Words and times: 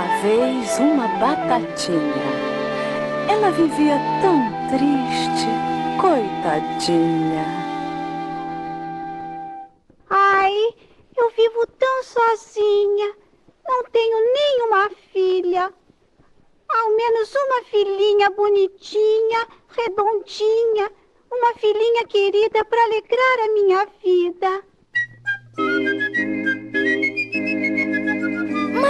uma 0.00 0.22
vez 0.22 0.78
uma 0.78 1.06
batatinha. 1.18 2.30
Ela 3.28 3.50
vivia 3.50 3.98
tão 4.22 4.40
triste, 4.70 5.46
coitadinha. 6.00 7.44
Ai, 10.08 10.54
eu 11.16 11.30
vivo 11.30 11.66
tão 11.78 12.02
sozinha. 12.02 13.14
Não 13.68 13.84
tenho 13.92 14.16
nenhuma 14.32 14.90
filha. 15.12 15.70
Ao 16.70 16.96
menos 16.96 17.34
uma 17.34 17.62
filhinha 17.64 18.30
bonitinha, 18.30 19.46
redondinha. 19.68 20.90
Uma 21.30 21.54
filhinha 21.54 22.06
querida 22.06 22.64
para 22.64 22.82
alegrar 22.84 23.38
a 23.44 23.48
minha 23.52 23.86
vida. 24.02 24.64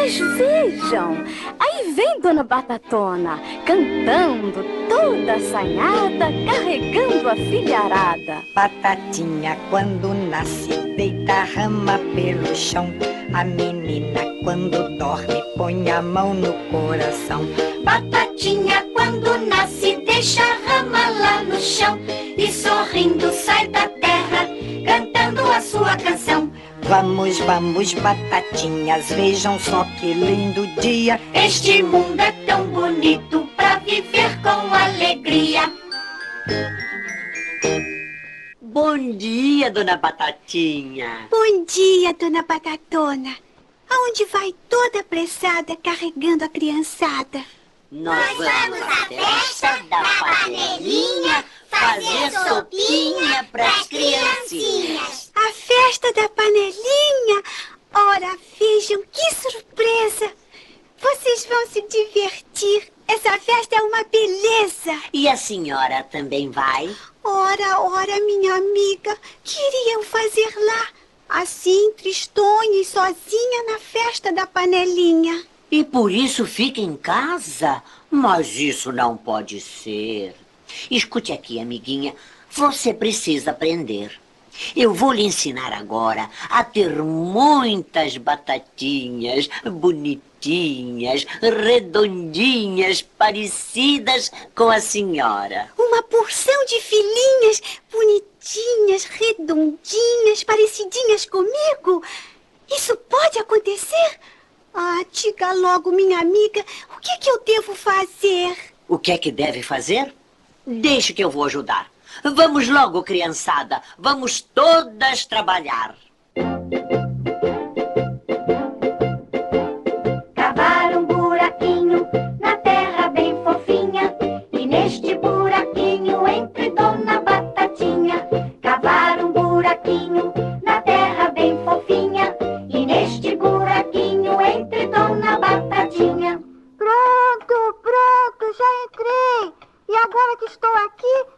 Mas 0.00 0.16
vejam, 0.16 1.24
aí 1.58 1.92
vem 1.92 2.20
Dona 2.22 2.42
Batatona, 2.42 3.38
cantando, 3.66 4.64
toda 4.88 5.34
assanhada, 5.34 6.26
carregando 6.46 7.28
a 7.28 7.36
filharada. 7.36 8.38
Batatinha, 8.54 9.58
quando 9.68 10.14
nasce, 10.30 10.70
deita 10.96 11.34
a 11.34 11.44
rama 11.44 12.00
pelo 12.14 12.56
chão. 12.56 12.88
A 13.34 13.44
menina, 13.44 14.22
quando 14.42 14.96
dorme, 14.96 15.44
põe 15.58 15.90
a 15.90 16.00
mão 16.00 16.32
no 16.32 16.54
coração. 16.70 17.42
Batatinha, 17.84 18.82
quando 18.94 19.36
nasce, 19.48 20.02
deixa 20.06 20.42
a 20.42 20.78
rama 20.78 21.10
lá 21.10 21.42
no 21.42 21.60
chão. 21.60 21.98
E 22.38 22.50
sorrindo 22.50 23.30
sai 23.32 23.68
da 23.68 23.86
terra, 23.86 24.48
cantando 24.86 25.42
a 25.42 25.60
sua 25.60 25.94
canção. 25.98 26.49
Vamos, 26.90 27.38
vamos, 27.38 27.94
batatinhas, 27.94 29.10
vejam 29.10 29.60
só 29.60 29.84
que 30.00 30.12
lindo 30.12 30.66
dia. 30.80 31.20
Este 31.32 31.84
mundo 31.84 32.18
é 32.18 32.32
tão 32.44 32.66
bonito 32.66 33.48
pra 33.54 33.78
viver 33.78 34.36
com 34.42 34.74
alegria. 34.74 35.72
Bom 38.60 39.12
dia, 39.12 39.70
dona 39.70 39.96
Batatinha. 39.98 41.28
Bom 41.30 41.64
dia, 41.64 42.12
dona 42.12 42.42
Batatona. 42.42 43.36
Aonde 43.88 44.24
vai 44.24 44.52
toda 44.68 44.98
apressada 44.98 45.76
carregando 45.76 46.44
a 46.44 46.48
criançada? 46.48 47.40
Nós 47.92 48.36
vamos 48.36 48.82
à 48.82 49.06
festa 49.06 49.80
da 49.88 50.02
panelinha 50.18 51.44
fazer 51.70 52.30
sopinha 52.48 53.44
pras 53.50 53.86
criancinhas. 53.86 55.30
A 55.34 55.52
festa 55.52 56.12
da 56.12 56.28
panelinha? 56.28 57.42
Ora, 57.94 58.38
vejam 58.58 59.02
que 59.10 59.34
surpresa! 59.34 60.32
Vocês 61.00 61.46
vão 61.46 61.66
se 61.66 61.82
divertir. 61.82 62.92
Essa 63.08 63.38
festa 63.38 63.76
é 63.76 63.82
uma 64.00 64.04
beleza. 64.04 64.98
E 65.12 65.28
a 65.28 65.36
senhora 65.36 66.02
também 66.02 66.50
vai? 66.50 66.94
Ora, 67.22 67.80
ora, 67.80 68.20
minha 68.24 68.54
amiga, 68.54 69.16
queria 69.44 69.94
eu 69.94 70.02
fazer 70.02 70.52
lá. 70.66 70.88
Assim, 71.28 71.92
tristonha 71.92 72.80
e 72.80 72.84
sozinha 72.84 73.72
na 73.72 73.78
festa 73.78 74.32
da 74.32 74.46
panelinha. 74.46 75.44
E 75.70 75.84
por 75.84 76.10
isso 76.10 76.44
fica 76.46 76.80
em 76.80 76.96
casa? 76.96 77.82
Mas 78.10 78.56
isso 78.56 78.90
não 78.90 79.16
pode 79.16 79.60
ser. 79.60 80.34
Escute 80.90 81.32
aqui, 81.32 81.60
amiguinha. 81.60 82.14
Você 82.50 82.92
precisa 82.92 83.52
aprender. 83.52 84.18
Eu 84.76 84.94
vou 84.94 85.12
lhe 85.12 85.24
ensinar 85.24 85.72
agora 85.72 86.30
a 86.48 86.62
ter 86.64 86.90
muitas 87.02 88.16
batatinhas 88.16 89.48
bonitinhas, 89.64 91.26
redondinhas, 91.40 93.02
parecidas 93.02 94.30
com 94.54 94.70
a 94.70 94.80
senhora. 94.80 95.70
Uma 95.78 96.02
porção 96.02 96.64
de 96.66 96.80
filhinhas 96.80 97.60
bonitinhas, 97.90 99.04
redondinhas, 99.04 100.44
parecidinhas 100.44 101.26
comigo. 101.26 102.02
Isso 102.70 102.96
pode 102.96 103.38
acontecer? 103.38 104.20
Ah, 104.72 105.04
diga 105.10 105.52
logo, 105.52 105.90
minha 105.90 106.20
amiga, 106.20 106.64
o 106.96 107.00
que, 107.00 107.10
é 107.10 107.16
que 107.18 107.30
eu 107.30 107.40
devo 107.44 107.74
fazer? 107.74 108.56
O 108.88 108.98
que 108.98 109.10
é 109.12 109.18
que 109.18 109.32
deve 109.32 109.62
fazer? 109.62 110.14
Deixe 110.64 111.12
que 111.12 111.22
eu 111.22 111.30
vou 111.30 111.44
ajudar. 111.44 111.89
Vamos 112.24 112.68
logo, 112.68 113.02
criançada. 113.02 113.80
Vamos 113.98 114.40
todas 114.40 115.24
trabalhar. 115.26 115.94
Cavar 120.34 120.96
um 120.96 121.06
buraquinho 121.06 122.06
na 122.40 122.56
terra 122.56 123.08
bem 123.08 123.34
fofinha. 123.44 124.14
E 124.52 124.66
neste 124.66 125.16
buraquinho 125.18 126.26
entre 126.28 126.70
Dona 126.70 127.20
Batatinha. 127.20 128.28
Cavar 128.62 129.24
um 129.24 129.32
buraquinho 129.32 130.32
na 130.62 130.80
terra 130.82 131.30
bem 131.30 131.58
fofinha. 131.64 132.36
E 132.68 132.86
neste 132.86 133.36
buraquinho 133.36 134.40
entre 134.40 134.86
Dona 134.88 135.38
Batatinha. 135.38 136.40
Pronto, 136.76 137.78
pronto, 137.82 138.56
já 138.56 138.70
entrei. 138.84 139.52
E 139.88 139.96
agora 139.96 140.36
que 140.38 140.44
estou 140.46 140.70
aqui, 140.76 141.29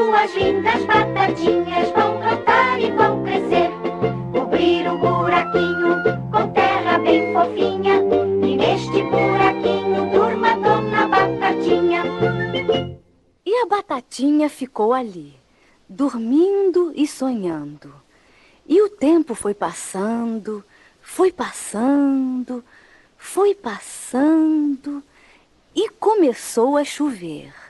Suas 0.00 0.34
lindas 0.34 0.82
batatinhas 0.86 1.90
vão 1.90 2.18
brotar 2.18 2.80
e 2.80 2.90
vão 2.90 3.22
crescer. 3.22 3.68
Cobrir 4.32 4.88
o 4.88 4.96
buraquinho 4.96 6.02
com 6.32 6.50
terra 6.54 6.98
bem 7.00 7.34
fofinha. 7.34 7.96
E 8.42 8.56
neste 8.56 9.02
buraquinho 9.02 10.10
durma 10.10 10.54
Dona 10.54 11.06
Batatinha. 11.06 12.02
E 13.44 13.54
a 13.62 13.66
batatinha 13.66 14.48
ficou 14.48 14.94
ali, 14.94 15.38
dormindo 15.86 16.94
e 16.96 17.06
sonhando. 17.06 17.92
E 18.66 18.80
o 18.80 18.88
tempo 18.88 19.34
foi 19.34 19.52
passando, 19.52 20.64
foi 21.02 21.30
passando, 21.30 22.64
foi 23.18 23.54
passando 23.54 25.02
e 25.74 25.90
começou 25.90 26.78
a 26.78 26.84
chover. 26.84 27.69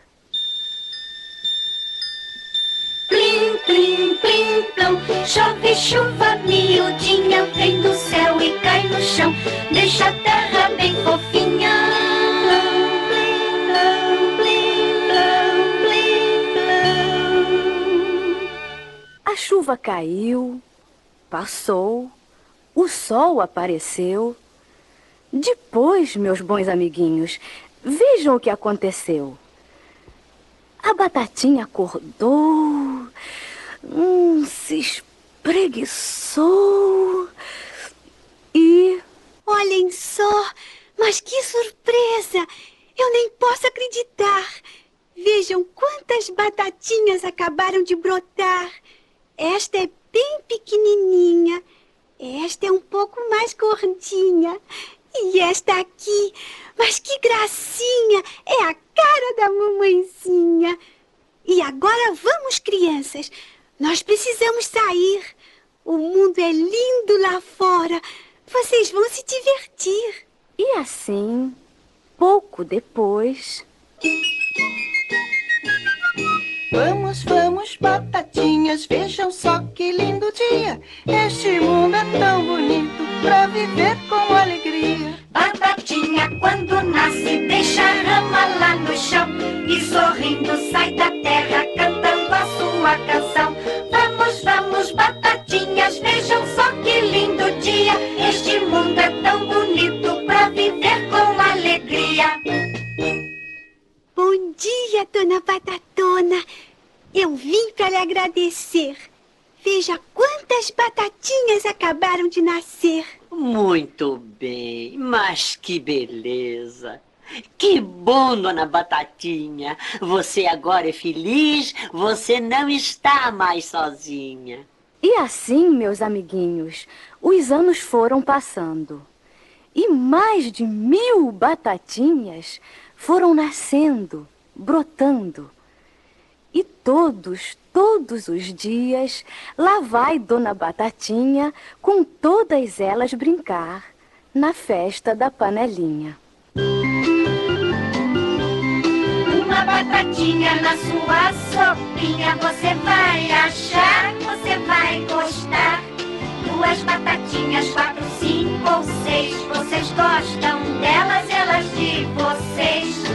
Plim, 3.70 4.16
plim, 4.16 4.64
plom. 4.75 4.97
Chove 5.25 5.76
chuva 5.76 6.34
miudinha, 6.44 7.44
vem 7.54 7.81
do 7.81 7.94
céu 7.94 8.41
e 8.42 8.58
cai 8.58 8.88
no 8.88 9.00
chão. 9.00 9.32
Deixa 9.72 10.08
a 10.08 10.12
terra 10.12 10.70
bem 10.70 10.92
fofinha. 11.04 11.70
A 19.25 19.36
chuva 19.36 19.76
caiu, 19.76 20.60
passou, 21.31 22.10
o 22.75 22.88
sol 22.88 23.41
apareceu. 23.41 24.37
Depois, 25.32 26.16
meus 26.16 26.41
bons 26.41 26.66
amiguinhos, 26.66 27.38
vejam 27.84 28.34
o 28.34 28.41
que 28.41 28.50
aconteceu. 28.50 29.38
A 30.82 30.92
batatinha 30.92 31.62
acordou, 31.62 32.80
hum, 33.85 34.45
se 34.47 34.81
espreguiçou 34.81 37.29
e. 38.55 39.01
Olhem 39.47 39.91
só, 39.91 40.51
mas 40.99 41.21
que 41.21 41.43
surpresa! 41.43 42.47
Eu 42.97 43.13
nem 43.13 43.29
posso 43.31 43.67
acreditar. 43.67 44.55
Vejam 45.17 45.65
quantas 45.75 46.31
batatinhas 46.31 47.25
acabaram 47.25 47.83
de 47.83 47.97
brotar. 47.97 48.71
Esta 49.37 49.79
é 49.79 49.91
bem 50.12 50.41
pequenininha. 50.47 51.62
Esta 52.44 52.67
é 52.67 52.73
um 52.73 52.81
pouco 52.81 53.19
mais 53.29 53.55
gordinha. 53.55 54.61
E 55.15 55.41
esta 55.41 55.81
aqui, 55.81 56.33
mas 56.79 56.99
que 56.99 57.19
gracinha! 57.19 58.23
É 58.47 58.65
a 58.65 58.75
cara 58.75 59.35
da 59.37 59.50
mamãezinha. 59.50 60.79
E 61.44 61.61
agora 61.62 62.15
vamos, 62.15 62.59
crianças. 62.59 63.31
Nós 63.81 64.03
precisamos 64.03 64.67
sair. 64.67 65.23
O 65.87 65.97
mundo 65.97 66.38
é 66.38 66.53
lindo 66.53 67.23
lá 67.23 67.41
fora. 67.41 67.99
Vocês 68.47 68.91
vão 68.91 69.09
se 69.09 69.25
divertir. 69.25 70.27
E 70.59 70.79
assim, 70.79 71.55
pouco 72.19 72.62
depois. 72.62 73.65
Vamos, 76.71 77.25
vamos, 77.25 77.77
batatinhas, 77.81 78.85
vejam 78.85 79.32
só 79.32 79.61
que 79.75 79.93
lindo 79.93 80.31
dia. 80.31 80.81
Este 81.09 81.59
mundo 81.59 81.97
é 81.97 82.19
tão 82.19 82.47
bonito 82.47 83.03
pra 83.23 83.47
viver 83.47 83.97
com 84.11 84.35
alegria. 84.35 85.19
Batatinha 85.31 86.29
quando 86.38 86.83
nasce 86.83 87.49
deixa 87.49 87.83
a 87.83 88.03
rama 88.03 88.47
lá 88.61 88.76
no 88.76 88.94
chão 88.97 89.26
e 89.67 89.81
sorrindo 89.81 90.71
sai 90.71 90.93
da 90.93 91.11
terra 91.23 91.65
cantando 91.76 92.35
a 92.35 92.47
sua 92.59 92.99
canção. 93.06 93.30
Agradecer. 108.11 108.97
Veja 109.65 109.99
quantas 110.12 110.71
batatinhas 110.71 111.65
acabaram 111.65 112.29
de 112.29 112.43
nascer. 112.43 113.07
Muito 113.31 114.17
bem, 114.17 114.99
mas 114.99 115.55
que 115.55 115.79
beleza. 115.79 117.01
Que 117.57 117.81
bom, 117.81 118.41
dona 118.41 118.67
Batatinha. 118.67 119.79
Você 120.01 120.47
agora 120.47 120.89
é 120.89 120.93
feliz, 120.93 121.73
você 121.93 122.41
não 122.41 122.69
está 122.69 123.31
mais 123.31 123.67
sozinha. 123.67 124.67
E 125.01 125.15
assim, 125.15 125.69
meus 125.69 126.03
amiguinhos, 126.03 126.89
os 127.23 127.53
anos 127.53 127.79
foram 127.79 128.21
passando. 128.21 129.07
E 129.73 129.89
mais 129.89 130.51
de 130.51 130.65
mil 130.65 131.31
batatinhas 131.31 132.61
foram 132.97 133.33
nascendo, 133.33 134.27
brotando. 134.55 135.49
E 136.53 136.65
todos, 136.65 137.57
todos 137.81 138.29
os 138.29 138.53
dias, 138.53 139.25
lá 139.56 139.81
vai 139.81 140.19
Dona 140.19 140.53
Batatinha 140.53 141.50
com 141.81 142.05
todas 142.05 142.79
elas 142.79 143.15
brincar 143.15 143.85
na 144.35 144.53
festa 144.53 145.15
da 145.15 145.31
panelinha. 145.31 146.15
Uma 149.32 149.65
batatinha 149.65 150.56
na 150.61 150.77
sua 150.77 151.32
sopinha 151.49 152.37
você 152.37 152.75
vai 152.85 153.31
achar, 153.31 154.12
você 154.17 154.59
vai 154.67 155.00
gostar. 155.06 155.81
Duas 156.53 156.83
batatinhas, 156.83 157.71
quatro, 157.71 158.05
cinco 158.21 158.76
ou 158.76 158.85
seis. 159.05 159.35
Vocês 159.56 159.91
gostam 159.93 160.61
delas, 160.83 161.31
elas 161.31 161.65
de 161.75 162.05
vocês. 162.12 163.10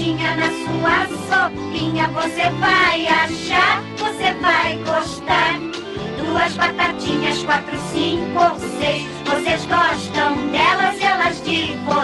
Na 0.00 0.48
sua 0.48 1.50
sopinha 1.50 2.08
você 2.08 2.48
vai 2.58 3.06
achar, 3.06 3.82
você 3.98 4.32
vai 4.40 4.78
gostar. 4.78 5.60
Duas 6.16 6.54
batatinhas, 6.54 7.42
quatro, 7.44 7.76
cinco 7.92 8.42
ou 8.42 8.58
seis. 8.80 9.06
Vocês 9.26 9.66
gostam 9.66 10.48
delas, 10.48 10.98
elas 11.02 11.44
de 11.44 11.74
vocês. 11.84 11.99